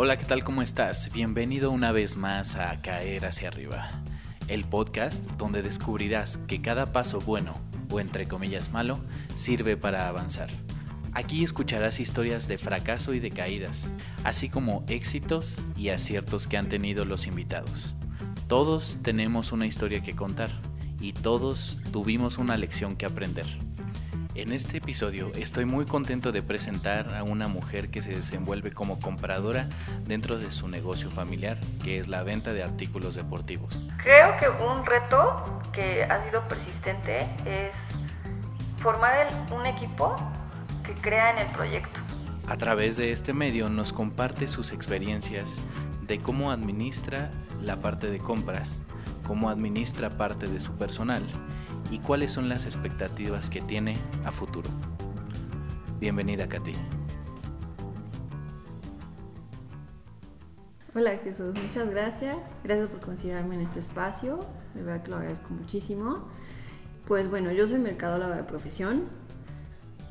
[0.00, 0.44] Hola, ¿qué tal?
[0.44, 1.10] ¿Cómo estás?
[1.12, 4.00] Bienvenido una vez más a Caer hacia arriba,
[4.46, 7.60] el podcast donde descubrirás que cada paso bueno,
[7.90, 9.00] o entre comillas malo,
[9.34, 10.50] sirve para avanzar.
[11.14, 13.92] Aquí escucharás historias de fracaso y de caídas,
[14.22, 17.96] así como éxitos y aciertos que han tenido los invitados.
[18.46, 20.50] Todos tenemos una historia que contar
[21.00, 23.46] y todos tuvimos una lección que aprender.
[24.38, 29.00] En este episodio estoy muy contento de presentar a una mujer que se desenvuelve como
[29.00, 29.68] compradora
[30.06, 33.80] dentro de su negocio familiar, que es la venta de artículos deportivos.
[34.00, 37.96] Creo que un reto que ha sido persistente es
[38.76, 40.14] formar un equipo
[40.84, 41.98] que crea en el proyecto.
[42.46, 45.62] A través de este medio nos comparte sus experiencias
[46.02, 48.82] de cómo administra la parte de compras,
[49.26, 51.24] cómo administra parte de su personal
[51.90, 54.70] y cuáles son las expectativas que tiene a futuro.
[56.00, 56.74] Bienvenida, Katy.
[60.94, 62.44] Hola Jesús, muchas gracias.
[62.64, 64.40] Gracias por considerarme en este espacio.
[64.74, 66.28] De verdad que lo agradezco muchísimo.
[67.06, 69.04] Pues bueno, yo soy mercadóloga de profesión,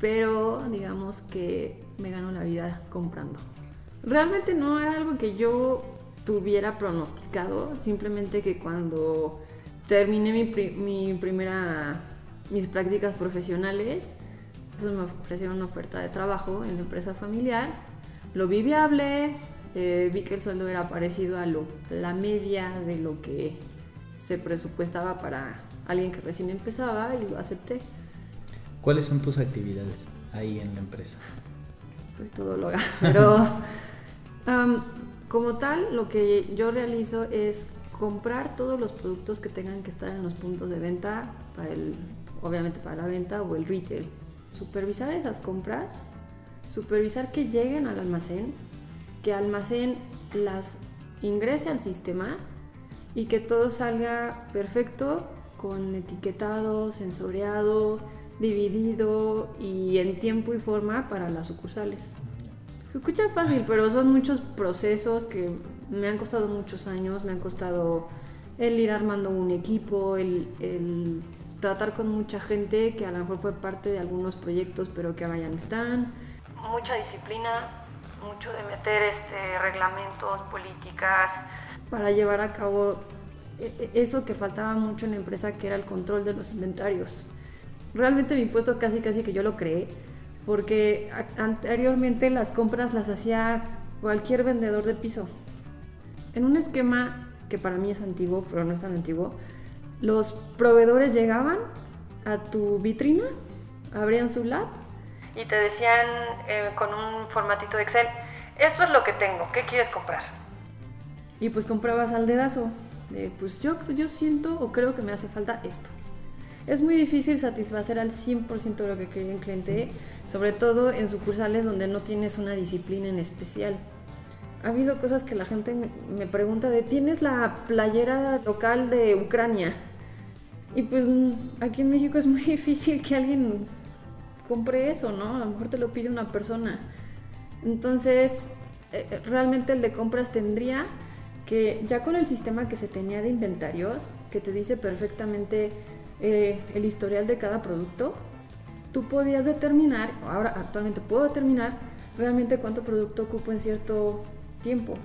[0.00, 3.38] pero digamos que me gano la vida comprando.
[4.02, 5.84] Realmente no era algo que yo
[6.24, 9.40] tuviera pronosticado, simplemente que cuando
[9.88, 12.00] terminé mi, primera,
[12.50, 14.14] mis prácticas profesionales.
[14.70, 17.70] Entonces me ofrecieron una oferta de trabajo en la empresa familiar.
[18.34, 19.36] Lo vi viable,
[19.74, 23.56] eh, vi que el sueldo era parecido a lo, la media de lo que
[24.20, 25.58] se presupuestaba para
[25.88, 27.80] alguien que recién empezaba y lo acepté.
[28.82, 31.16] ¿Cuáles son tus actividades ahí en la empresa?
[32.18, 33.48] Soy todóloga, pero
[35.28, 40.08] como tal, lo que yo realizo es comprar todos los productos que tengan que estar
[40.10, 41.94] en los puntos de venta, para el,
[42.42, 44.08] obviamente para la venta o el retail.
[44.52, 46.04] Supervisar esas compras,
[46.68, 48.54] supervisar que lleguen al almacén,
[49.22, 49.96] que almacén
[50.32, 50.78] las
[51.22, 52.36] ingrese al sistema
[53.14, 57.98] y que todo salga perfecto con etiquetado, sensoriado,
[58.38, 62.16] dividido y en tiempo y forma para las sucursales.
[62.86, 65.50] Se escucha fácil, pero son muchos procesos que
[65.90, 68.08] me han costado muchos años, me han costado
[68.58, 71.22] el ir armando un equipo, el,
[71.60, 75.24] tratar con mucha gente que a lo mejor fue parte de algunos proyectos, pero que
[75.24, 76.12] ahora ya no están.
[76.70, 77.84] Mucha disciplina,
[78.22, 81.42] mucho de meter este, reglamentos, políticas,
[81.90, 82.96] para llevar a cabo
[83.58, 86.52] e, e, eso que faltaba mucho en la empresa, que era el control de los
[86.52, 87.24] inventarios.
[87.94, 89.88] Realmente mi puesto casi casi que yo lo creé
[90.48, 93.64] porque anteriormente las compras las hacía
[94.00, 95.28] cualquier vendedor de piso.
[96.34, 99.34] En un esquema que para mí es antiguo, pero no es tan antiguo,
[100.00, 101.58] los proveedores llegaban
[102.24, 103.24] a tu vitrina,
[103.94, 104.66] abrían su lab
[105.34, 106.06] y te decían
[106.48, 108.06] eh, con un formatito de Excel,
[108.58, 110.22] esto es lo que tengo, ¿qué quieres comprar?
[111.40, 112.70] Y pues comprabas al dedazo,
[113.10, 115.88] de, pues yo, yo siento o creo que me hace falta esto
[116.68, 119.90] es muy difícil satisfacer al 100% de lo que quiere el cliente,
[120.28, 123.74] sobre todo en sucursales donde no tienes una disciplina en especial.
[124.64, 129.72] Ha habido cosas que la gente me pregunta de, ¿tienes la playera local de Ucrania?
[130.74, 131.08] Y pues
[131.60, 133.66] aquí en México es muy difícil que alguien
[134.48, 135.36] compre eso, ¿no?
[135.36, 136.78] A lo mejor te lo pide una persona.
[137.64, 138.48] Entonces,
[138.92, 140.86] eh, eh, realmente el de compras tendría
[141.46, 145.70] que, ya con el sistema que se tenía de inventarios, que te dice perfectamente
[146.20, 148.14] eh, el historial de cada producto,
[148.92, 151.76] tú podías determinar, ahora actualmente puedo determinar
[152.16, 154.24] realmente cuánto producto ocupo en cierto
[154.62, 154.96] tiempo.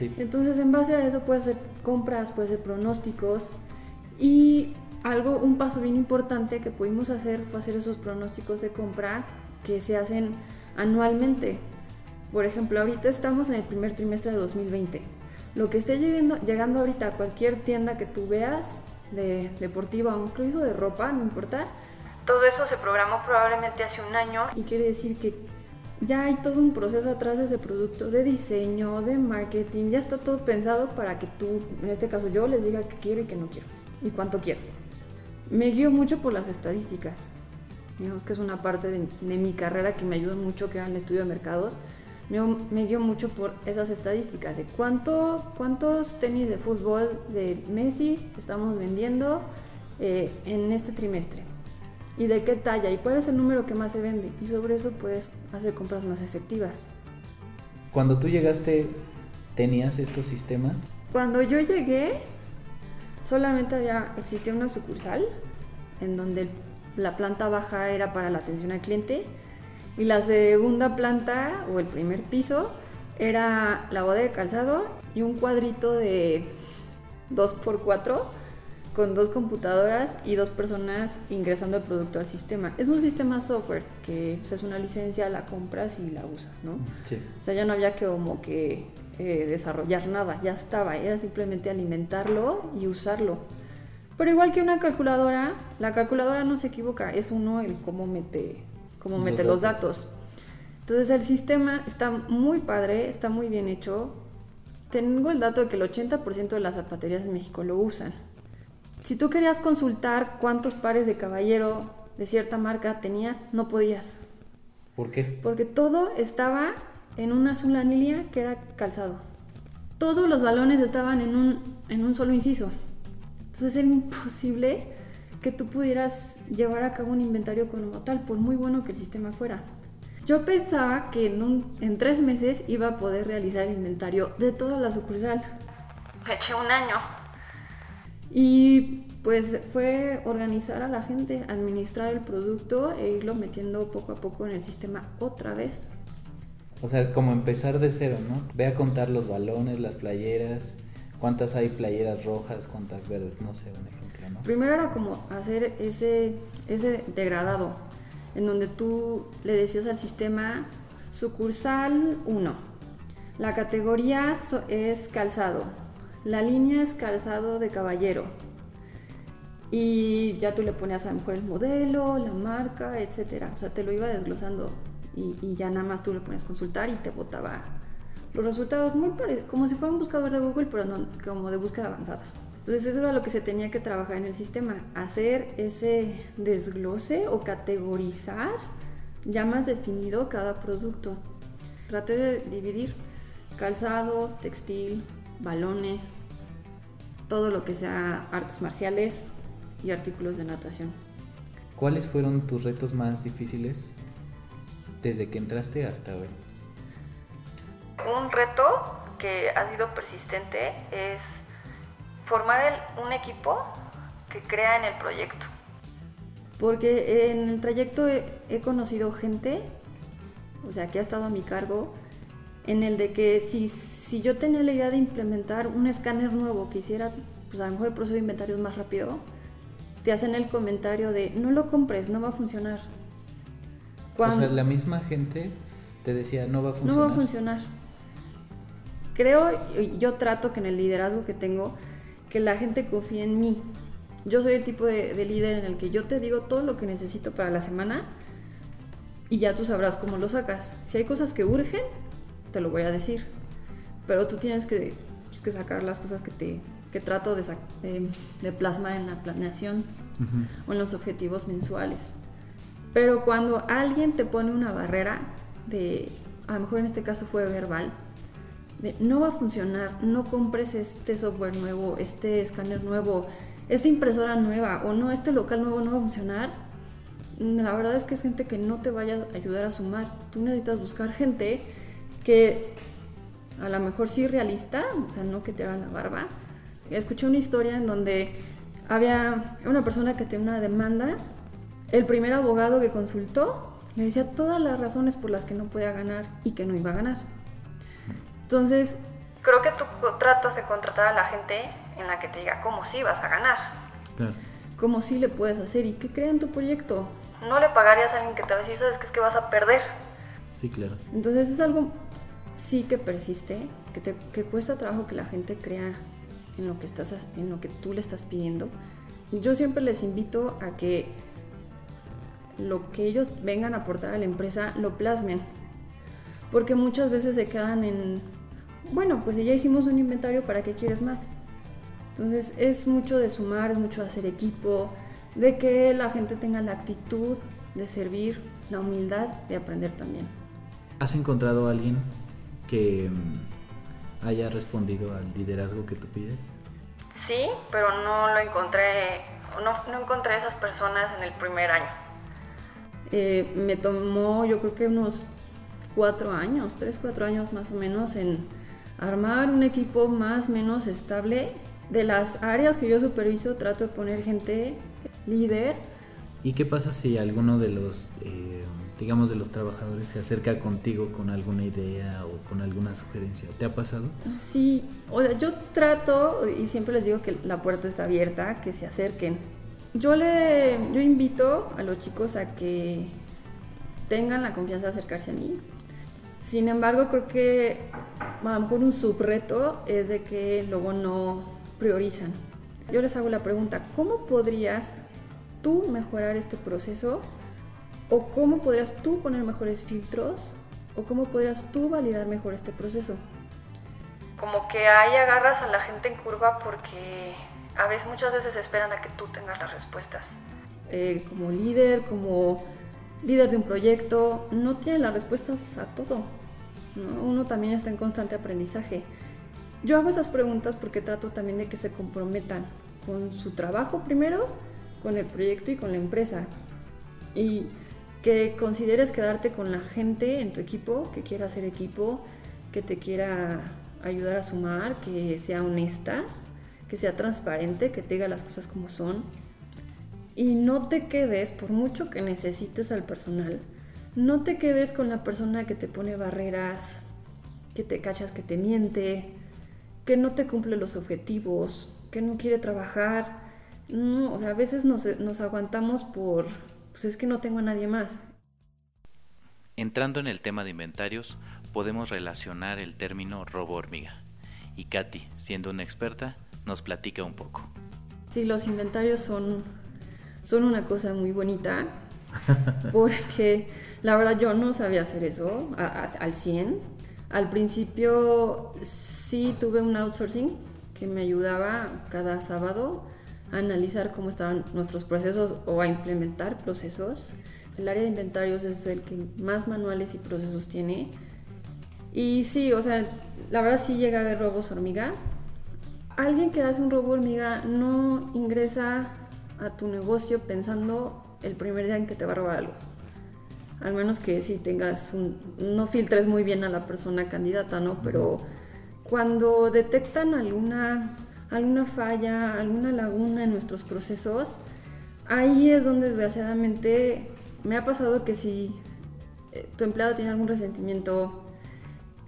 [0.00, 3.52] Entonces, en base a eso puede ser compras, puede ser pronósticos
[4.18, 4.74] y
[5.04, 9.24] algo, un paso bien importante que pudimos hacer fue hacer esos pronósticos de compra
[9.62, 10.34] que se hacen
[10.76, 11.58] anualmente.
[12.32, 15.02] Por ejemplo, ahorita estamos en el primer trimestre de 2020.
[15.54, 18.82] Lo que esté llegando, llegando ahorita a cualquier tienda que tú veas
[19.12, 21.66] de deportiva o incluso de ropa, no importa.
[22.24, 25.34] Todo eso se programó probablemente hace un año y quiere decir que
[26.00, 30.18] ya hay todo un proceso atrás de ese producto, de diseño, de marketing, ya está
[30.18, 33.36] todo pensado para que tú, en este caso yo, les diga qué quiero y qué
[33.36, 33.66] no quiero
[34.02, 34.60] y cuánto quiero.
[35.50, 37.30] Me guío mucho por las estadísticas,
[37.98, 40.96] digamos que es una parte de, mi carrera que me ayuda mucho, que era el
[40.96, 41.76] estudio de mercados.
[42.28, 48.30] Me, me guío mucho por esas estadísticas de cuánto, cuántos tenis de fútbol de Messi
[48.38, 49.42] estamos vendiendo
[50.00, 51.42] eh, en este trimestre
[52.16, 54.76] y de qué talla y cuál es el número que más se vende y sobre
[54.76, 56.90] eso puedes hacer compras más efectivas.
[57.92, 58.88] Cuando tú llegaste,
[59.54, 60.86] ¿tenías estos sistemas?
[61.12, 62.14] Cuando yo llegué,
[63.22, 65.24] solamente había, existía una sucursal
[66.00, 66.48] en donde
[66.96, 69.24] la planta baja era para la atención al cliente
[69.96, 72.70] y la segunda planta o el primer piso
[73.18, 76.44] era la boda de calzado y un cuadrito de
[77.32, 78.22] 2x4
[78.94, 82.74] con dos computadoras y dos personas ingresando el producto al sistema.
[82.78, 86.78] Es un sistema software que pues, es una licencia, la compras y la usas, ¿no?
[87.02, 87.20] Sí.
[87.40, 88.86] O sea, ya no había que como que
[89.18, 93.38] eh, desarrollar nada, ya estaba, era simplemente alimentarlo y usarlo.
[94.16, 98.62] Pero igual que una calculadora, la calculadora no se equivoca, es uno el cómo mete,
[99.00, 100.04] cómo Los mete los datos.
[100.04, 100.14] datos.
[100.80, 104.14] Entonces el sistema está muy padre, está muy bien hecho.
[104.90, 108.12] Tengo el dato de que el 80% de las zapaterías en México lo usan.
[109.04, 114.18] Si tú querías consultar cuántos pares de caballero de cierta marca tenías, no podías.
[114.96, 115.24] ¿Por qué?
[115.42, 116.72] Porque todo estaba
[117.16, 119.16] en una sola línea que era calzado.
[119.98, 122.70] Todos los balones estaban en un, en un solo inciso.
[123.40, 124.84] Entonces era imposible
[125.42, 128.96] que tú pudieras llevar a cabo un inventario como tal, por muy bueno que el
[128.98, 129.62] sistema fuera.
[130.24, 134.50] Yo pensaba que en, un- en tres meses iba a poder realizar el inventario de
[134.52, 135.42] toda la sucursal.
[136.26, 136.96] Me eché un año.
[138.36, 144.16] Y pues fue organizar a la gente, administrar el producto e irlo metiendo poco a
[144.16, 145.88] poco en el sistema otra vez.
[146.82, 148.42] O sea, como empezar de cero, ¿no?
[148.54, 150.78] Ve a contar los balones, las playeras,
[151.20, 154.42] cuántas hay playeras rojas, cuántas verdes, no sé, un ejemplo, ¿no?
[154.42, 156.34] Primero era como hacer ese,
[156.66, 157.76] ese degradado,
[158.34, 160.66] en donde tú le decías al sistema
[161.12, 162.54] sucursal 1,
[163.38, 164.34] la categoría
[164.68, 165.83] es calzado,
[166.24, 168.24] la línea es calzado de caballero.
[169.70, 173.50] Y ya tú le ponías a lo mejor el modelo, la marca, etcétera.
[173.54, 174.70] O sea, te lo iba desglosando
[175.16, 177.62] y, ya nada más tú le ponías consultar y te botaba
[178.32, 181.56] los resultados muy parecidos, como si fuera un buscador de Google, pero no como de
[181.56, 182.20] búsqueda avanzada.
[182.58, 187.28] Entonces eso era lo que se tenía que trabajar en el sistema, hacer ese desglose
[187.28, 188.52] o categorizar
[189.24, 191.16] ya más definido cada producto.
[191.86, 192.94] Traté de dividir
[193.56, 195.04] calzado, textil,
[195.40, 196.18] balones,
[197.28, 199.28] todo lo que sea artes marciales
[199.82, 200.92] y artículos de natación.
[201.76, 203.94] ¿Cuáles fueron tus retos más difíciles
[205.02, 206.28] desde que entraste hasta hoy?
[208.16, 208.62] Un reto
[209.18, 211.40] que ha sido persistente es
[212.24, 213.62] formar el- un equipo
[214.30, 215.46] que crea en el proyecto.
[216.58, 219.62] Porque en el trayecto he, he conocido gente,
[220.68, 221.94] o sea, que ha estado a mi cargo,
[222.66, 226.70] en el de que si, si yo tenía la idea de implementar un escáner nuevo
[226.70, 227.12] que hiciera,
[227.50, 229.18] pues a lo mejor el proceso de inventario es más rápido,
[230.02, 232.80] te hacen el comentario de no lo compres, no va a funcionar.
[234.16, 235.50] O sea, la misma gente
[236.04, 236.96] te decía, no va a funcionar.
[236.96, 237.60] No va a funcionar.
[239.14, 239.50] Creo,
[239.98, 241.74] yo trato que en el liderazgo que tengo,
[242.30, 243.62] que la gente confíe en mí.
[244.24, 246.76] Yo soy el tipo de, de líder en el que yo te digo todo lo
[246.76, 248.04] que necesito para la semana
[249.28, 250.76] y ya tú sabrás cómo lo sacas.
[250.84, 251.82] Si hay cosas que urgen,
[252.54, 253.26] te lo voy a decir.
[254.06, 254.94] Pero tú tienes que,
[255.28, 256.60] pues, que sacar las cosas que, te,
[256.92, 257.42] que trato de,
[258.42, 259.84] de- plasmar en la planeación
[260.20, 260.46] Ujú.
[260.68, 262.14] o en los objetivos mensuales.
[262.92, 265.18] Pero cuando alguien te pone una barrera
[265.66, 266.12] de,
[266.46, 267.90] a lo mejor en este caso fue verbal,
[268.80, 273.26] de no va a funcionar, no compres este software nuevo, este escáner nuevo,
[273.68, 276.50] esta impresora nueva o no, este local nuevo no va a funcionar,
[277.40, 280.06] la verdad es que es gente que no te vaya a ayudar a sumar.
[280.30, 281.62] Tú necesitas buscar gente
[282.24, 282.74] que
[283.62, 286.26] a lo mejor sí realista, o sea, no que te hagan la barba.
[286.90, 288.34] Escuché una historia en donde
[288.88, 291.16] había una persona que tenía una demanda,
[291.92, 295.92] el primer abogado que consultó le decía todas las razones por las que no podía
[295.92, 297.16] ganar y que no iba a ganar.
[298.42, 298.96] Entonces,
[299.42, 299.84] creo que tu
[300.18, 301.60] trato de contratar a la gente
[301.96, 303.56] en la que te diga cómo sí vas a ganar,
[304.16, 304.32] Claro.
[304.78, 307.06] cómo sí le puedes hacer y que crea en tu proyecto.
[307.48, 309.36] No le pagarías a alguien que te va a decir, sabes que es que vas
[309.36, 309.82] a perder.
[310.54, 310.96] Sí, claro.
[311.12, 311.90] Entonces es algo
[312.56, 313.58] sí que persiste,
[313.92, 315.94] que, te, que cuesta trabajo que la gente crea
[316.56, 318.68] en lo que estás en lo que tú le estás pidiendo.
[319.32, 321.06] Yo siempre les invito a que
[322.58, 325.40] lo que ellos vengan a aportar a la empresa lo plasmen,
[326.52, 328.22] porque muchas veces se quedan en
[328.92, 331.30] bueno, pues ya hicimos un inventario, ¿para qué quieres más?
[332.10, 334.90] Entonces es mucho de sumar, es mucho de hacer equipo,
[335.34, 337.36] de que la gente tenga la actitud
[337.74, 340.28] de servir, la humildad de aprender también.
[340.98, 341.98] ¿Has encontrado a alguien
[342.68, 346.38] que mm, haya respondido al liderazgo que tú pides?
[347.14, 349.22] Sí, pero no lo encontré,
[349.62, 351.90] no, no encontré esas personas en el primer año.
[353.12, 355.26] Eh, me tomó yo creo que unos
[355.94, 358.46] cuatro años, tres, cuatro años más o menos en
[358.98, 361.52] armar un equipo más o menos estable.
[361.90, 364.74] De las áreas que yo superviso trato de poner gente
[365.26, 365.76] líder.
[366.42, 368.64] ¿Y qué pasa si alguno de los eh,
[368.98, 373.48] digamos, de los trabajadores se acerca contigo con alguna idea o con alguna sugerencia.
[373.58, 374.04] ¿Te ha pasado?
[374.30, 378.72] Sí, o sea, yo trato y siempre les digo que la puerta está abierta, que
[378.72, 379.38] se acerquen.
[379.94, 383.06] Yo le yo invito a los chicos a que
[384.08, 385.58] tengan la confianza de acercarse a mí.
[386.40, 387.78] Sin embargo, creo que
[388.20, 391.44] a lo mejor un subreto es de que luego no
[391.78, 392.32] priorizan.
[392.92, 394.96] Yo les hago la pregunta, ¿cómo podrías
[395.62, 397.22] tú mejorar este proceso?
[398.10, 400.52] ¿O cómo podrías tú poner mejores filtros?
[400.96, 403.16] ¿O cómo podrías tú validar mejor este proceso?
[404.38, 407.34] Como que ahí agarras a la gente en curva porque
[407.76, 410.32] a veces, muchas veces esperan a que tú tengas las respuestas.
[410.90, 412.62] Eh, como líder, como
[413.24, 416.22] líder de un proyecto, no tienen las respuestas a todo.
[416.96, 419.02] Uno también está en constante aprendizaje.
[419.82, 422.66] Yo hago esas preguntas porque trato también de que se comprometan
[423.06, 424.48] con su trabajo primero,
[425.02, 426.46] con el proyecto y con la empresa.
[427.34, 427.66] Y
[428.24, 432.22] que consideres quedarte con la gente en tu equipo, que quiera hacer equipo,
[432.72, 433.60] que te quiera
[434.02, 436.24] ayudar a sumar, que sea honesta,
[436.88, 439.24] que sea transparente, que te diga las cosas como son.
[440.34, 443.60] Y no te quedes, por mucho que necesites al personal,
[444.16, 447.02] no te quedes con la persona que te pone barreras,
[447.74, 449.26] que te cachas que te miente,
[450.06, 453.38] que no te cumple los objetivos, que no quiere trabajar.
[453.90, 456.46] No, o sea, a veces nos, nos aguantamos por,
[456.94, 458.22] pues es que no tengo a nadie más.
[459.74, 461.36] Entrando en el tema de inventarios,
[461.72, 464.22] podemos relacionar el término robo hormiga.
[464.76, 466.36] Y Katy, siendo una experta,
[466.66, 467.68] nos platica un poco.
[468.28, 469.64] Sí, los inventarios son,
[470.44, 471.88] son una cosa muy bonita,
[472.92, 473.68] porque
[474.02, 476.78] la verdad yo no sabía hacer eso al 100.
[477.30, 480.56] Al principio sí tuve un outsourcing
[480.96, 483.04] que me ayudaba cada sábado
[483.52, 487.30] a analizar cómo estaban nuestros procesos o a implementar procesos.
[487.76, 491.10] El área de inventarios es el que más manuales y procesos tiene.
[492.12, 493.06] Y sí, o sea,
[493.50, 495.12] la verdad sí llega a haber robos hormiga.
[496.16, 499.08] Alguien que hace un robo hormiga no ingresa
[499.58, 502.72] a tu negocio pensando el primer día en que te va a robar algo.
[503.80, 505.36] Al menos que si tengas un...
[505.58, 508.00] no filtres muy bien a la persona candidata, ¿no?
[508.02, 508.40] Pero
[509.02, 511.16] cuando detectan alguna
[511.50, 514.58] alguna falla, alguna laguna en nuestros procesos,
[515.26, 517.28] ahí es donde desgraciadamente
[517.62, 518.74] me ha pasado que si
[519.52, 521.44] eh, tu empleado tiene algún resentimiento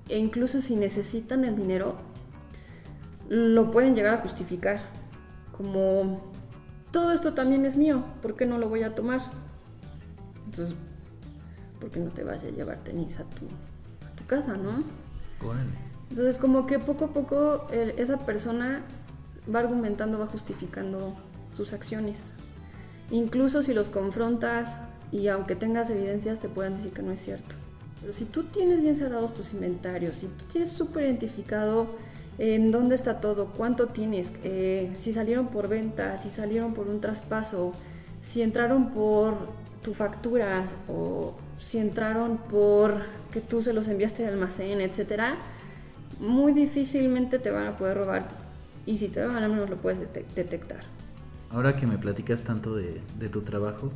[0.08, 1.96] e incluso si necesitan el dinero,
[3.28, 4.80] lo pueden llegar a justificar
[5.56, 6.20] como
[6.90, 9.20] todo esto también es mío, ¿por qué no lo voy a tomar?
[10.46, 10.76] Entonces,
[11.80, 13.46] ¿por qué no te vas a llevar tenis a tu,
[14.06, 14.84] a tu casa, no?
[16.08, 18.82] Entonces, como que poco a poco esa persona
[19.52, 21.14] va argumentando, va justificando
[21.56, 22.34] sus acciones.
[23.10, 27.54] Incluso si los confrontas y aunque tengas evidencias te puedan decir que no es cierto.
[28.00, 31.86] Pero si tú tienes bien cerrados tus inventarios, si tú tienes súper identificado
[32.38, 37.00] en dónde está todo, cuánto tienes, eh, si salieron por venta, si salieron por un
[37.00, 37.72] traspaso,
[38.20, 39.34] si entraron por
[39.82, 45.36] tu facturas o si entraron por que tú se los enviaste al almacén, etcétera,
[46.18, 48.45] muy difícilmente te van a poder robar
[48.86, 50.80] y si te van al menos lo puedes este, detectar.
[51.50, 53.00] Ahora que me platicas tanto de,
[53.30, 53.90] tu trabajo,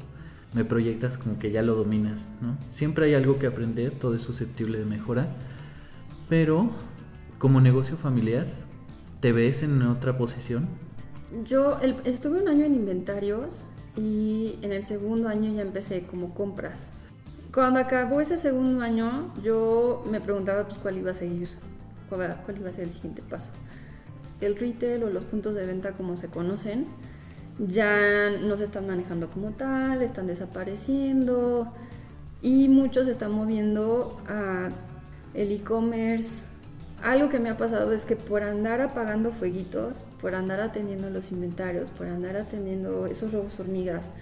[0.53, 2.59] me proyectas como que ya lo dominas, ¿no?
[2.71, 5.29] Siempre hay algo que aprender, todo es susceptible de mejora,
[6.29, 6.71] pero
[7.39, 8.47] como negocio familiar,
[9.21, 10.69] ¿te ves en otra posición?
[11.45, 13.67] Yo estuve un año en inventarios
[13.97, 16.91] y en el segundo año ya empecé como compras.
[17.53, 21.49] Cuando acabó ese segundo año, yo me preguntaba pues cuál iba a seguir,
[22.09, 23.51] cuál iba a ser el siguiente paso
[24.41, 26.87] el retail o los puntos de venta como se conocen
[27.67, 31.73] ya no se están manejando como tal, están desapareciendo
[32.43, 34.71] y muchos se están moviendo a
[35.35, 36.47] el e-commerce.
[37.03, 41.33] Algo que me ha pasado es que por andar apagando fueguitos, por andar atendiendo los
[41.33, 44.15] inventarios, por andar atendiendo esos robos hormigas,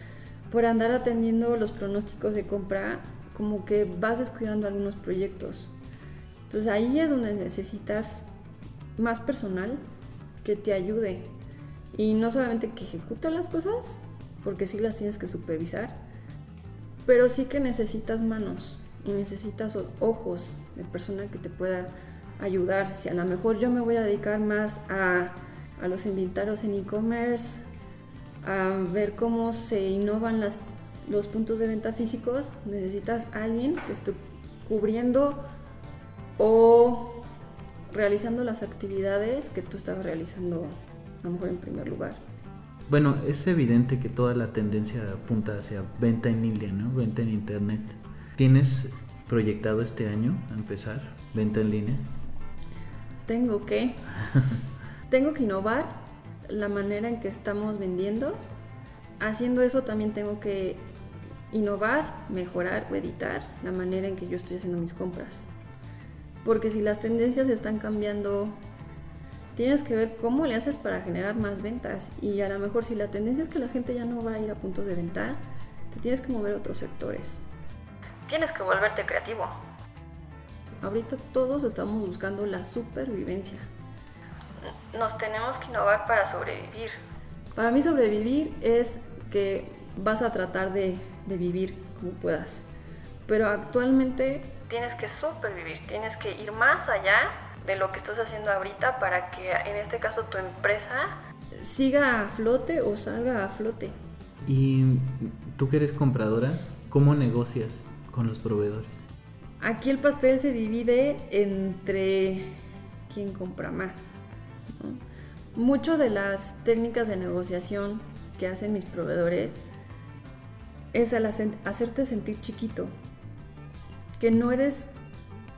[0.51, 3.01] por andar atendiendo los pronósticos de compra,
[3.37, 5.69] como que vas descuidando algunos proyectos.
[6.45, 8.25] Entonces ahí es donde necesitas
[8.97, 9.77] más personal,
[10.49, 11.19] que te ayude.
[11.99, 14.01] Y no solamente que ejecute las cosas,
[14.43, 15.91] porque sí las tienes que supervisar,
[17.05, 21.89] pero sí que necesitas manos y necesitas ojos de persona que te pueda
[22.41, 22.95] ayudar.
[22.95, 25.33] Si a lo mejor yo me voy a dedicar más a,
[25.83, 27.61] a los inventarios en e-commerce,
[28.47, 30.61] a ver cómo se innovan las,
[31.11, 34.15] los puntos de venta físicos, necesitas alguien que esté
[34.67, 35.45] cubriendo
[36.39, 37.18] o
[37.99, 40.67] realizando las actividades que tú estabas realizando
[41.21, 42.15] a lo mejor en primer lugar.
[42.89, 46.95] Bueno, es evidente que toda la tendencia apunta hacia venta en línea, ¿no?
[46.95, 47.81] Venta en internet.
[48.37, 48.87] ¿Tienes
[49.29, 51.03] proyectado este año empezar
[51.35, 51.97] venta en línea?
[53.27, 53.95] Tengo que.
[55.11, 55.85] tengo que innovar
[56.49, 58.37] la manera en que estamos vendiendo.
[59.19, 60.77] Haciendo eso también tengo que
[61.53, 65.49] innovar, mejorar o editar la manera en que yo estoy haciendo mis compras.
[66.49, 68.49] Porque si las tendencias están cambiando,
[69.55, 72.11] tienes que ver cómo le haces para generar más ventas.
[72.23, 74.39] Y a lo mejor si la tendencia es que la gente ya no va a
[74.39, 75.37] ir a puntos de venta,
[75.93, 77.43] te tienes que mover a otros sectores.
[78.29, 79.47] Tienes que volverte creativo.
[80.83, 83.59] Ahorita todos estamos buscando la supervivencia.
[84.99, 86.89] Nos tenemos que innovar para sobrevivir.
[87.55, 89.01] Para mí sobrevivir es
[89.31, 92.63] que vas a tratar de, de vivir como puedas.
[93.27, 97.31] Pero actualmente tienes que supervivir, tienes que ir más allá
[97.67, 101.09] de lo que estás haciendo ahorita para que en este caso tu empresa
[101.63, 103.91] siga a flote o salga a flote.
[104.47, 104.99] ¿Y
[105.57, 106.53] tú que eres compradora,
[106.89, 108.89] cómo negocias con los proveedores?
[109.61, 112.45] Aquí el pastel se divide entre
[113.13, 114.13] quién compra más.
[115.57, 118.01] Mucho de las técnicas de negociación
[118.39, 119.61] que hacen mis proveedores
[120.93, 122.87] es al hacerte sentir chiquito,
[124.19, 124.89] que no eres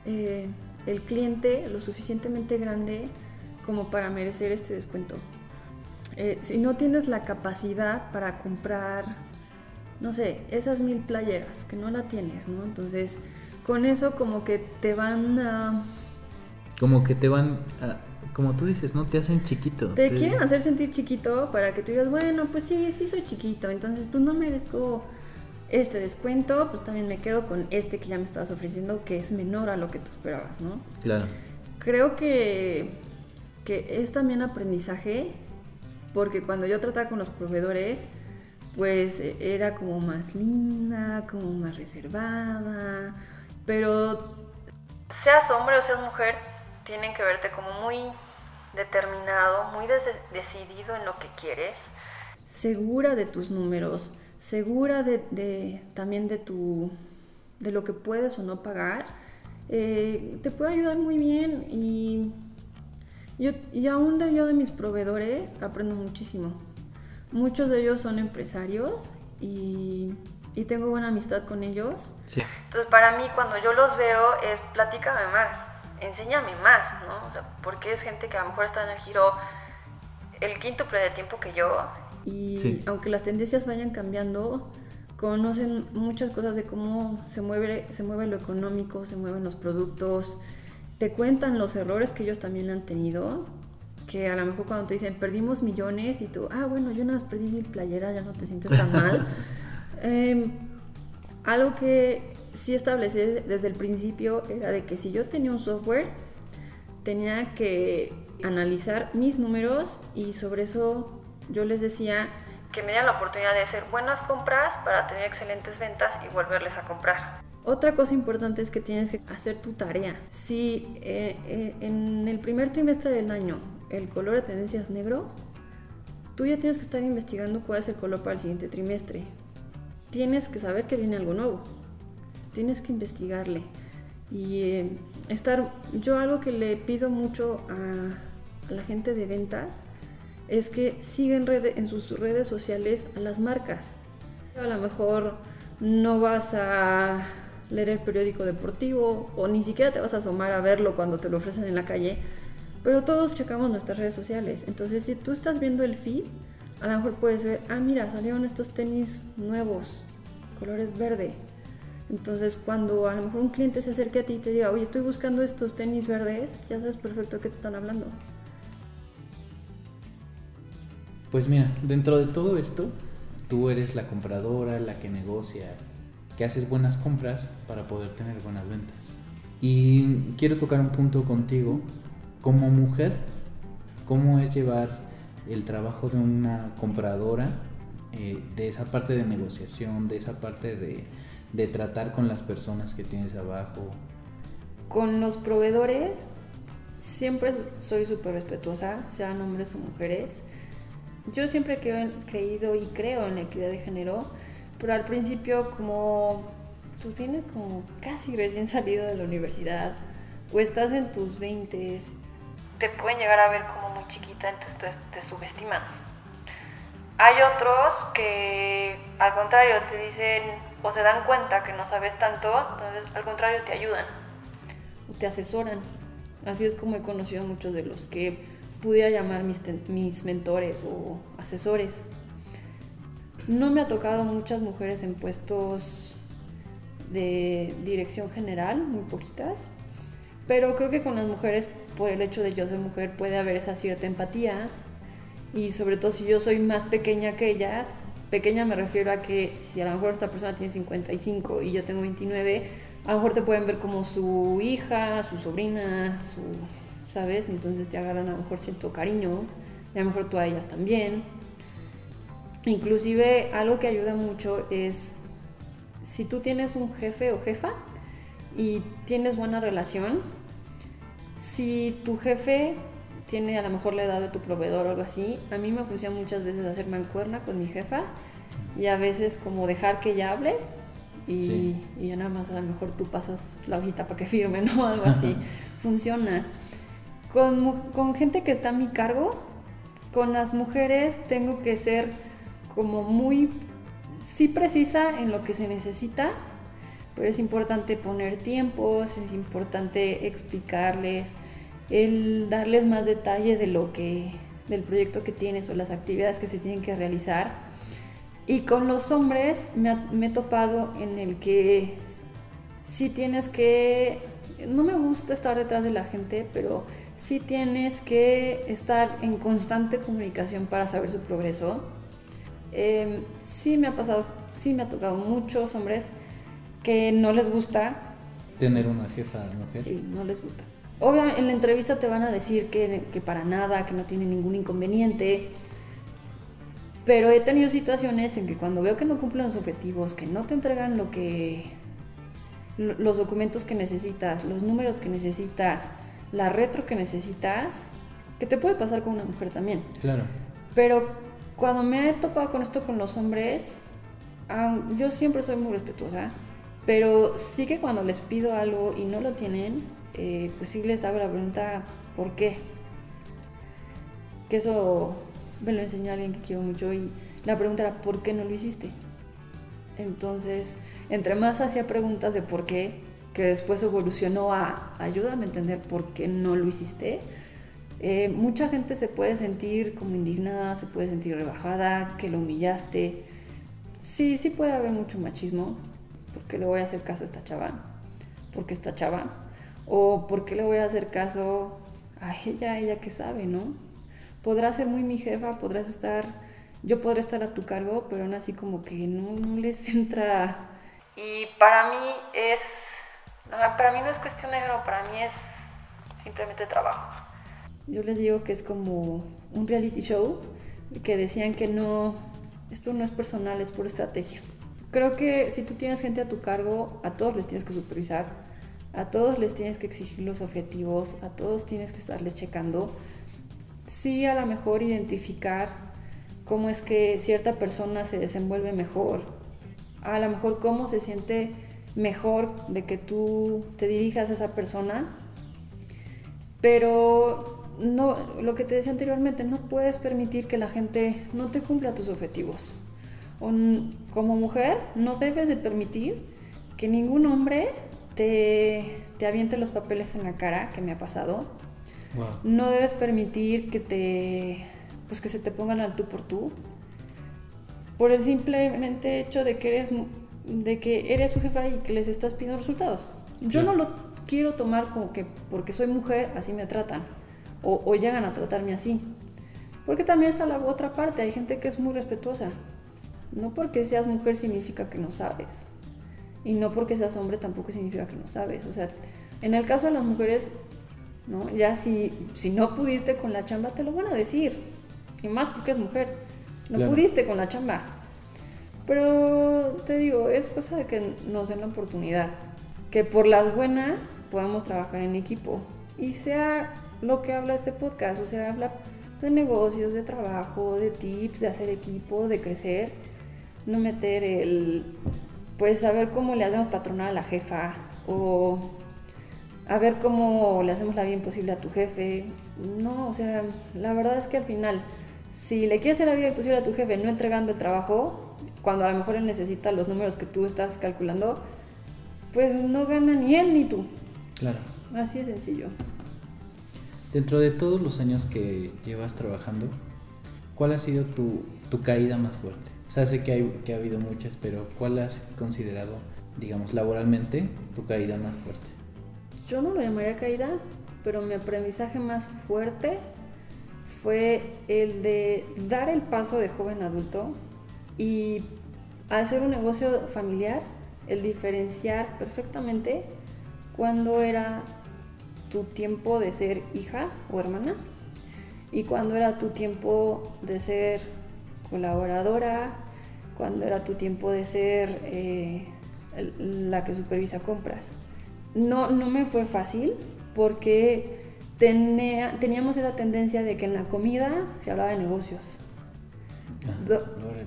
[0.05, 0.47] eh,
[0.85, 3.07] el cliente lo suficientemente grande
[3.65, 5.15] como para merecer este descuento.
[6.17, 9.05] Eh, si no tienes la capacidad para comprar,
[9.99, 12.63] no sé, esas mil playeras, que no la tienes, ¿no?
[12.63, 13.19] Entonces,
[13.65, 15.83] con eso como que te van a...
[16.79, 17.97] Como que te van a,
[18.33, 19.05] Como tú dices, ¿no?
[19.05, 19.93] Te hacen chiquito.
[19.93, 23.23] Te, te quieren hacer sentir chiquito para que tú digas, bueno, pues sí, sí soy
[23.23, 25.03] chiquito, entonces pues no merezco
[25.71, 29.31] este descuento, pues también me quedo con este que ya me estabas ofreciendo, que es
[29.31, 30.81] menor a lo que tú esperabas, ¿no?
[31.01, 31.25] Claro.
[31.79, 32.91] Creo que,
[33.65, 35.31] que es también aprendizaje,
[36.13, 38.07] porque cuando yo trataba con los proveedores,
[38.75, 43.15] pues era como más linda, como más reservada,
[43.65, 44.35] pero
[45.09, 46.35] seas hombre o seas mujer,
[46.83, 47.97] tienen que verte como muy
[48.73, 49.85] determinado, muy
[50.33, 51.91] decidido en lo que quieres,
[52.45, 56.91] segura de tus números, segura de, también de, tu,
[57.59, 59.05] de lo que puedes o no pagar,
[59.69, 62.33] eh, te puede ayudar muy bien y,
[63.37, 66.59] yo, y aún de yo de mis proveedores aprendo muchísimo.
[67.31, 70.15] Muchos de ellos son empresarios y,
[70.55, 72.15] y tengo buena amistad con ellos.
[72.25, 72.41] Sí.
[72.63, 77.41] Entonces para mí cuando yo los veo es platícame más, enséñame más, ¿no?
[77.61, 79.33] porque es gente que a lo mejor está en el giro
[80.39, 81.85] el quíntuple de tiempo que yo
[82.25, 84.71] y aunque las tendencias vayan cambiando,
[85.17, 90.39] conocen muchas cosas de cómo se mueve, se mueve lo económico, se mueven los productos,
[90.97, 93.45] te cuentan los errores que ellos también han tenido,
[94.07, 97.13] que a lo mejor cuando te dicen perdimos millones y tú, ah, bueno, yo nada
[97.13, 99.27] más perdí mil playeras, ya no te sientes tan mal.
[100.03, 100.51] Em,
[101.43, 106.07] algo que sí establecí desde el principio era de que si yo tenía un software,
[107.03, 108.11] tenía que
[108.43, 111.20] analizar mis números y sobre eso
[111.51, 112.27] yo les decía
[112.71, 116.77] que me dieran la oportunidad de hacer buenas compras para tener excelentes ventas y volverles
[116.77, 117.41] a comprar.
[117.63, 120.19] Otra cosa importante es que tienes que hacer tu tarea.
[120.29, 123.59] Si eh, eh, en el primer trimestre del año
[123.89, 125.29] el color de tendencia es negro,
[126.35, 129.25] tú ya tienes que estar investigando cuál es el color para el siguiente trimestre.
[130.09, 131.63] Tienes que saber que viene algo nuevo.
[132.53, 133.63] Tienes que investigarle.
[134.31, 139.85] Y eh, estar, yo algo que le pido mucho a la gente de ventas
[140.51, 143.95] es que siguen en sus redes sociales a las marcas.
[144.59, 145.35] A lo mejor
[145.79, 147.25] no vas a
[147.69, 151.29] leer el periódico deportivo o ni siquiera te vas a asomar a verlo cuando te
[151.29, 152.17] lo ofrecen en la calle,
[152.83, 154.65] pero todos checamos nuestras redes sociales.
[154.67, 156.25] Entonces, si tú estás viendo el feed,
[156.81, 160.03] a lo mejor puedes ver, ah, mira, salieron estos tenis nuevos,
[160.59, 161.33] colores verde.
[162.09, 164.83] Entonces, cuando a lo mejor un cliente se acerque a ti y te diga, oye,
[164.83, 168.07] estoy buscando estos tenis verdes, ya sabes perfecto de qué te están hablando.
[171.31, 172.89] Pues mira, dentro de todo esto,
[173.47, 175.77] tú eres la compradora, la que negocia,
[176.35, 178.97] que haces buenas compras para poder tener buenas ventas.
[179.61, 181.79] Y quiero tocar un punto contigo.
[182.41, 183.13] Como mujer,
[184.05, 184.89] ¿cómo es llevar
[185.49, 187.61] el trabajo de una compradora,
[188.11, 191.05] eh, de esa parte de negociación, de esa parte de,
[191.53, 193.91] de tratar con las personas que tienes abajo?
[194.89, 196.27] Con los proveedores,
[196.99, 200.43] siempre soy súper respetuosa, sean hombres o mujeres
[201.33, 204.25] yo siempre he creído y creo en la equidad de género,
[204.79, 206.49] pero al principio como
[207.01, 209.93] pues vienes como casi recién salido de la universidad
[210.53, 211.97] o estás en tus 20
[212.77, 215.81] te pueden llegar a ver como muy chiquita, entonces te subestiman.
[217.17, 220.41] Hay otros que al contrario te dicen,
[220.81, 224.05] o se dan cuenta que no sabes tanto, entonces al contrario te ayudan
[225.21, 225.79] te asesoran.
[226.45, 228.43] Así es como he conocido a muchos de los que
[228.81, 232.07] pudiera llamar mis, mis mentores o asesores.
[233.47, 236.19] No me ha tocado muchas mujeres en puestos
[237.11, 239.69] de dirección general, muy poquitas,
[240.47, 241.67] pero creo que con las mujeres,
[241.97, 244.69] por el hecho de yo ser mujer, puede haber esa cierta empatía
[245.53, 249.55] y sobre todo si yo soy más pequeña que ellas, pequeña me refiero a que
[249.59, 252.69] si a lo mejor esta persona tiene 55 y yo tengo 29,
[253.05, 256.41] a lo mejor te pueden ver como su hija, su sobrina, su,
[257.11, 257.49] ¿sabes?
[257.49, 259.43] Entonces te agarran a lo mejor cierto cariño,
[259.93, 261.23] y a lo mejor tú a ellas también.
[262.65, 265.15] Inclusive algo que ayuda mucho es
[266.03, 267.73] si tú tienes un jefe o jefa
[268.57, 270.21] y tienes buena relación,
[271.37, 272.75] si tu jefe
[273.27, 275.83] tiene a lo mejor la edad de tu proveedor o algo así, a mí me
[275.83, 278.03] funciona muchas veces hacer mancuerna con mi jefa
[278.77, 280.55] y a veces como dejar que ella hable
[281.27, 284.85] y, ya nada más a lo mejor tú pasas la hojita para que firme, ¿no?
[284.87, 285.35] Algo así.
[285.81, 286.45] Funciona.
[287.33, 289.39] Con, con gente que está a mi cargo,
[290.13, 292.11] con las mujeres tengo que ser
[292.75, 293.49] como muy,
[294.25, 296.31] sí precisa en lo que se necesita,
[297.15, 301.37] pero es importante poner tiempos, es importante explicarles,
[301.89, 304.31] el darles más detalles de lo que,
[304.67, 307.51] del proyecto que tienes o las actividades que se tienen que realizar.
[308.47, 311.95] Y con los hombres me, me he topado en el que
[312.83, 314.19] sí tienes que,
[314.67, 316.85] no me gusta estar detrás de la gente, pero
[317.21, 321.83] sí tienes que estar en constante comunicación para saber su progreso.
[322.71, 326.09] Eh, sí me ha pasado, sí me ha tocado muchos hombres
[326.83, 327.95] que no les gusta.
[328.59, 329.83] Tener una jefa mujer.
[329.83, 330.63] Sí, no les gusta.
[330.99, 334.25] Obviamente en la entrevista te van a decir que, que para nada, que no tiene
[334.25, 335.49] ningún inconveniente,
[337.05, 340.43] pero he tenido situaciones en que cuando veo que no cumplen los objetivos, que no
[340.43, 341.65] te entregan lo que
[342.77, 345.89] los documentos que necesitas, los números que necesitas,
[346.31, 347.89] la retro que necesitas,
[348.39, 349.83] que te puede pasar con una mujer también.
[349.99, 350.23] Claro.
[350.73, 351.09] Pero
[351.55, 353.79] cuando me he topado con esto con los hombres,
[354.97, 356.31] yo siempre soy muy respetuosa,
[356.85, 361.03] pero sí que cuando les pido algo y no lo tienen, eh, pues sí les
[361.03, 361.83] hago la pregunta,
[362.15, 362.57] ¿por qué?
[364.49, 365.15] Que eso
[365.63, 367.11] me lo enseñó alguien que quiero mucho y
[367.45, 368.89] la pregunta era, ¿por qué no lo hiciste?
[369.97, 372.99] Entonces, entre más hacía preguntas de por qué,
[373.33, 377.21] que después evolucionó a ayúdame a entender por qué no lo hiciste,
[378.03, 383.23] eh, mucha gente se puede sentir como indignada, se puede sentir rebajada, que lo humillaste.
[383.99, 385.77] Sí, sí puede haber mucho machismo,
[386.33, 387.71] porque le voy a hacer caso a esta chava,
[388.53, 389.27] porque esta chava,
[389.85, 391.79] o porque le voy a hacer caso
[392.19, 393.75] a ella, ella que sabe, ¿no?
[394.41, 396.25] Podrás ser muy mi jefa, podrás estar,
[396.81, 400.69] yo podré estar a tu cargo, pero aún así como que no, no les entra.
[401.15, 403.00] Y para mí es,
[403.51, 405.33] para mí no es cuestión de género, para mí es
[406.17, 407.25] simplemente trabajo.
[407.87, 410.41] Yo les digo que es como un reality show,
[411.03, 412.15] que decían que no,
[412.69, 414.41] esto no es personal, es por estrategia.
[414.91, 418.25] Creo que si tú tienes gente a tu cargo, a todos les tienes que supervisar,
[418.93, 422.91] a todos les tienes que exigir los objetivos, a todos tienes que estarles checando.
[423.85, 425.69] Sí, a lo mejor identificar
[426.45, 429.23] cómo es que cierta persona se desenvuelve mejor,
[430.01, 431.51] a lo mejor cómo se siente
[431.95, 435.17] mejor de que tú te dirijas a esa persona,
[436.61, 441.61] pero no, lo que te decía anteriormente, no puedes permitir que la gente no te
[441.61, 442.77] cumpla tus objetivos
[444.13, 446.21] como mujer no debes de permitir
[446.77, 447.69] que ningún hombre
[448.15, 451.45] te, te aviente los papeles en la cara, que me ha pasado.
[452.43, 454.65] No debes permitir que te
[455.07, 456.51] pues que se te pongan al tú por tú.
[457.97, 459.91] Por el simplemente hecho de que eres
[460.51, 463.11] de que eres su jefa y que les estás pidiendo resultados.
[463.41, 463.89] Yo no lo
[464.27, 467.01] quiero tomar como que porque soy mujer así me tratan
[467.63, 469.01] o, o llegan a tratarme así.
[469.85, 472.51] Porque también está la otra parte, hay gente que es muy respetuosa
[473.31, 475.67] no porque seas mujer significa que no sabes.
[476.43, 478.65] Y no porque seas hombre tampoco significa que no sabes.
[478.65, 478.89] O sea,
[479.41, 480.51] en el caso de las mujeres,
[481.27, 481.49] ¿no?
[481.55, 484.57] Ya si, si no pudiste con la chamba, te lo van a decir.
[485.21, 486.15] Y más porque es mujer.
[486.69, 487.83] No pudiste con la chamba.
[488.87, 492.29] Pero te digo, es cosa de que nos den la oportunidad.
[492.89, 495.61] Que por las buenas podamos trabajar en equipo.
[495.97, 498.21] Y sea lo que habla este podcast.
[498.21, 498.71] O sea, habla
[499.21, 502.91] de negocios, de trabajo, de tips, de hacer equipo, de crecer
[503.65, 504.83] no meter el,
[505.57, 507.75] pues saber cómo le hacemos patronar a la jefa
[508.07, 508.59] o
[509.67, 512.25] a ver cómo le hacemos la vida imposible a tu jefe.
[512.81, 513.43] No, o sea,
[513.75, 514.81] la verdad es que al final,
[515.29, 518.30] si le quieres hacer la vida imposible a tu jefe no entregando el trabajo,
[518.61, 521.39] cuando a lo mejor él necesita los números que tú estás calculando,
[522.33, 523.85] pues no gana ni él ni tú.
[524.35, 524.59] Claro.
[524.95, 525.67] Así de sencillo.
[527.13, 529.67] Dentro de todos los años que llevas trabajando,
[530.55, 532.71] ¿cuál ha sido tu, tu caída más fuerte?
[532.87, 535.95] O sea, sé que, hay, que ha habido muchas, pero ¿cuál has considerado,
[536.37, 538.67] digamos, laboralmente tu caída más fuerte?
[539.47, 540.49] Yo no lo llamaría caída,
[541.03, 542.99] pero mi aprendizaje más fuerte
[543.85, 547.33] fue el de dar el paso de joven adulto
[547.97, 548.43] y
[549.09, 550.61] hacer un negocio familiar,
[551.07, 553.03] el diferenciar perfectamente
[553.75, 554.63] cuando era
[555.49, 557.75] tu tiempo de ser hija o hermana
[558.71, 561.01] y cuando era tu tiempo de ser
[561.69, 562.73] colaboradora,
[563.37, 565.65] cuando era tu tiempo de ser eh,
[566.37, 567.97] la que supervisa compras.
[568.55, 569.93] No, no me fue fácil
[570.35, 571.21] porque
[571.57, 575.59] tenía, teníamos esa tendencia de que en la comida se hablaba de negocios.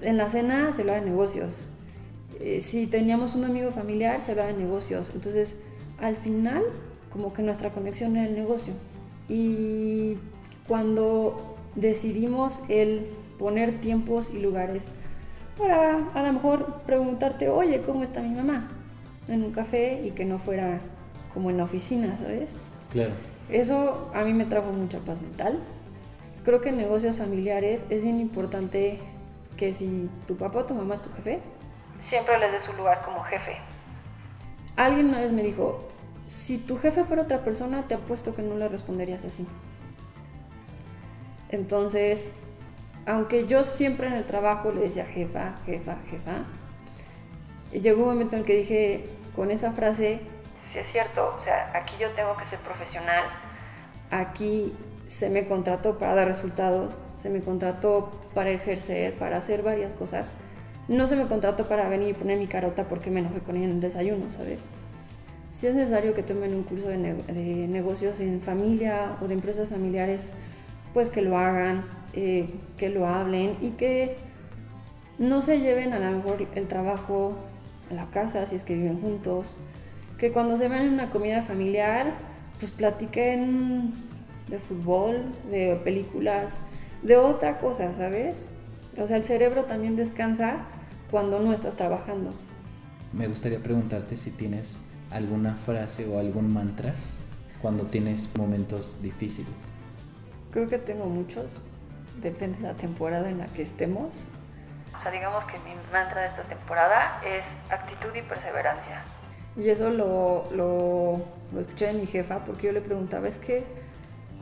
[0.01, 1.69] En la cena se hablaba de negocios.
[2.41, 5.13] Eh, si teníamos un amigo familiar se hablaba de negocios.
[5.15, 5.63] Entonces,
[6.01, 6.63] al final,
[7.11, 8.75] como que nuestra conexión era el negocio.
[9.29, 10.17] Y
[10.67, 13.07] cuando decidimos el
[13.39, 14.93] poner tiempos y lugares
[15.59, 18.71] para a lo mejor preguntarte, oye, ¿cómo está mi mamá?
[19.29, 20.81] En un café y que no fuera
[21.33, 22.57] como en la oficina, ¿sabes?
[22.91, 23.13] Claro.
[23.49, 25.61] Eso a mí me trajo mucha paz mental.
[26.45, 29.01] Creo que en negocios familiares es bien importante
[29.57, 31.41] que si tu papá o tu mamá es tu jefe,
[31.99, 33.57] siempre les des su lugar como jefe.
[34.77, 35.89] Alguien una vez me dijo,
[36.27, 39.47] si tu jefe fuera otra persona, te apuesto que no le responderías así.
[41.49, 42.33] Entonces,
[43.07, 46.45] aunque yo siempre en el trabajo le decía jefa, jefa, jefa,
[47.73, 50.21] llegó un momento en el que dije, con esa frase,
[50.61, 53.25] si es cierto, o sea, aquí yo tengo que ser profesional,
[54.11, 54.75] aquí
[55.07, 60.37] se me contrató para dar resultados, se me contrató para ejercer, para hacer varias cosas.
[60.89, 63.67] No se me contrató para venir y poner mi carota porque me enojé con ella
[63.67, 64.59] en el desayuno, ¿sabes?
[65.51, 70.35] Si es necesario que tomen un curso de, negocios en familia o de empresas familiares,
[70.93, 74.17] pues que lo hagan, eh, que lo hablen y que
[75.19, 77.37] no se lleven a lo mejor el trabajo
[77.91, 79.57] a la casa si es que viven juntos,
[80.19, 82.15] que cuando se van en una comida familiar,
[82.59, 83.93] pues platiquen
[84.49, 86.65] de fútbol, de películas,
[87.03, 88.49] de otra cosa, ¿sabes?
[88.99, 90.67] O sea, el cerebro también descansa
[91.11, 92.33] cuando no estás trabajando.
[93.13, 94.81] Me gustaría preguntarte si tienes
[95.11, 96.95] alguna frase o algún mantra
[97.63, 99.53] cuando tienes momentos difíciles.
[100.51, 101.47] Creo que tengo muchos,
[102.21, 104.29] depende de la temporada en la que estemos.
[104.97, 109.03] O sea, digamos que mi mantra de esta temporada es actitud y perseverancia.
[109.57, 113.65] Y eso lo, lo, lo, escuché de mi jefa porque yo le preguntaba, es que,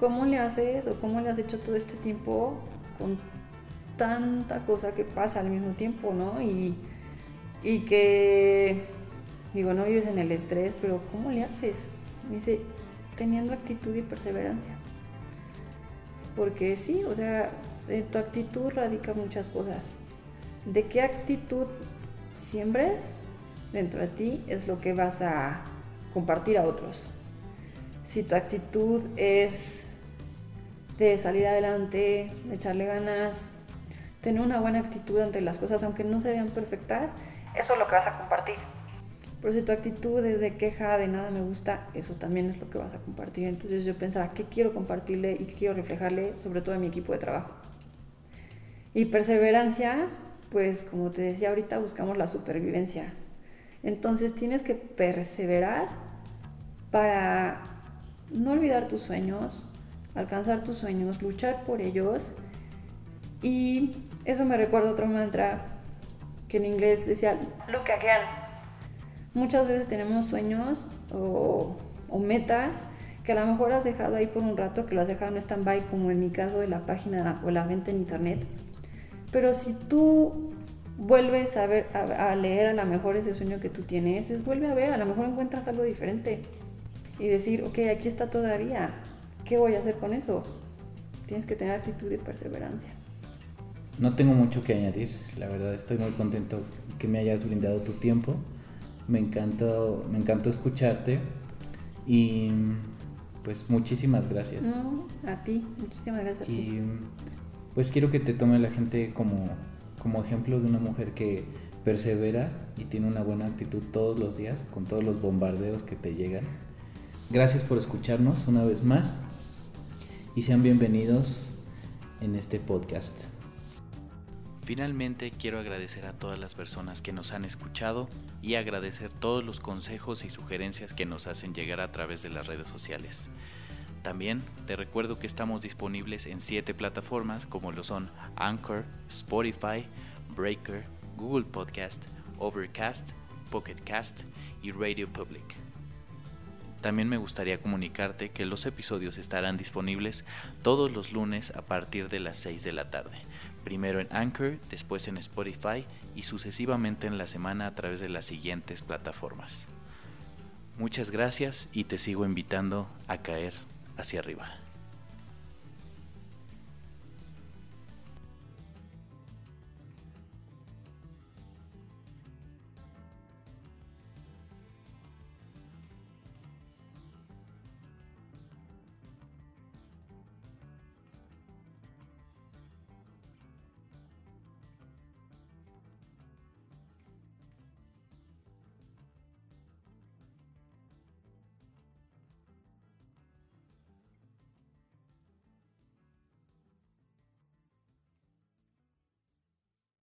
[0.03, 2.59] ¿cómo le haces o cómo le has hecho todo este tiempo
[2.99, 3.19] con
[3.97, 6.43] tanta cosa que pasa al mismo tiempo, ¿no?
[6.43, 6.75] Y,
[7.62, 8.87] y que,
[9.55, 11.91] digo, no vives en el estrés, pero ¿cómo le haces?
[12.29, 12.61] Me dice,
[13.15, 14.73] teniendo actitud y perseverancia.
[16.35, 17.51] Porque sí, o sea,
[17.87, 19.95] en tu actitud radica muchas cosas.
[20.67, 21.69] ¿De qué actitud
[22.35, 23.12] siembres?
[23.73, 25.62] dentro de ti es lo que vas a
[26.12, 27.11] compartir a otros.
[28.05, 29.91] Si tu actitud es
[30.98, 33.52] de salir adelante, de echarle ganas,
[34.20, 37.16] tener una buena actitud ante las cosas, aunque no se vean perfectas,
[37.59, 38.55] eso es lo que vas a compartir.
[39.40, 42.70] Pero si tu actitud es de queja, de nada me gusta, eso también es lo
[42.70, 43.48] que vas a compartir.
[43.48, 47.12] Entonces yo pensaba, ¿qué quiero compartirle y qué quiero reflejarle, sobre todo a mi equipo
[47.12, 47.52] de trabajo?
[48.94, 50.07] Y perseverancia,
[50.50, 53.12] pues como te decía ahorita, buscamos la supervivencia.
[53.83, 55.88] Entonces tienes que perseverar
[56.92, 57.61] para
[58.31, 59.68] no olvidar tus sueños,
[60.14, 62.33] alcanzar tus sueños, luchar por ellos.
[63.42, 65.66] Y eso me recuerda otro mantra
[66.48, 67.35] que en inglés decía,
[67.68, 68.22] look again.
[69.35, 71.77] Muchas veces tenemos sueños o,
[72.20, 72.87] metas
[73.25, 75.38] que a lo mejor has dejado ahí por un rato, que lo has dejado en
[75.38, 78.44] stand-by, como en mi caso de la página o la venta en internet.
[79.31, 80.53] Pero si tú
[80.98, 84.68] vuelves a, ver, a, leer a lo mejor ese sueño que tú tienes, es vuelve
[84.68, 86.42] a ver, a lo mejor encuentras algo diferente
[87.18, 88.90] y decir, ok, aquí está todavía,
[89.44, 90.42] ¿qué voy a hacer con eso?
[91.26, 92.90] Tienes que tener actitud y perseverancia.
[93.98, 96.61] No tengo mucho que añadir, la verdad estoy muy contento
[96.98, 98.37] que me hayas brindado tu tiempo,
[99.07, 101.20] me encantó, me encantó escucharte
[102.07, 102.50] y
[103.44, 104.66] pues muchísimas gracias.
[104.66, 106.81] No, a ti, muchísimas gracias a y, ti.
[107.74, 109.50] Pues quiero que te tome la gente como
[110.02, 111.44] como ejemplo de una mujer que
[111.85, 116.14] persevera y tiene una buena actitud todos los días con todos los bombardeos que te
[116.14, 116.44] llegan.
[117.31, 119.22] Gracias por escucharnos una vez más
[120.35, 121.51] y sean bienvenidos
[122.21, 123.25] en este podcast.
[124.64, 128.09] Finalmente quiero agradecer a todas las personas que nos han escuchado
[128.40, 132.47] y agradecer todos los consejos y sugerencias que nos hacen llegar a través de las
[132.47, 133.29] redes sociales.
[134.03, 139.87] También te recuerdo que estamos disponibles en siete plataformas como lo son Anchor, Spotify,
[140.35, 142.05] Breaker, Google Podcast,
[142.38, 143.11] Overcast,
[143.51, 144.21] Pocket Cast
[144.62, 145.71] y Radio Public.
[146.83, 150.25] También me gustaría comunicarte que los episodios estarán disponibles
[150.62, 153.18] todos los lunes a partir de las 6 de la tarde,
[153.62, 158.27] primero en Anchor, después en Spotify y sucesivamente en la semana a través de las
[158.27, 159.68] siguientes plataformas.
[160.77, 163.55] Muchas gracias y te sigo invitando a caer
[163.97, 164.62] hacia arriba.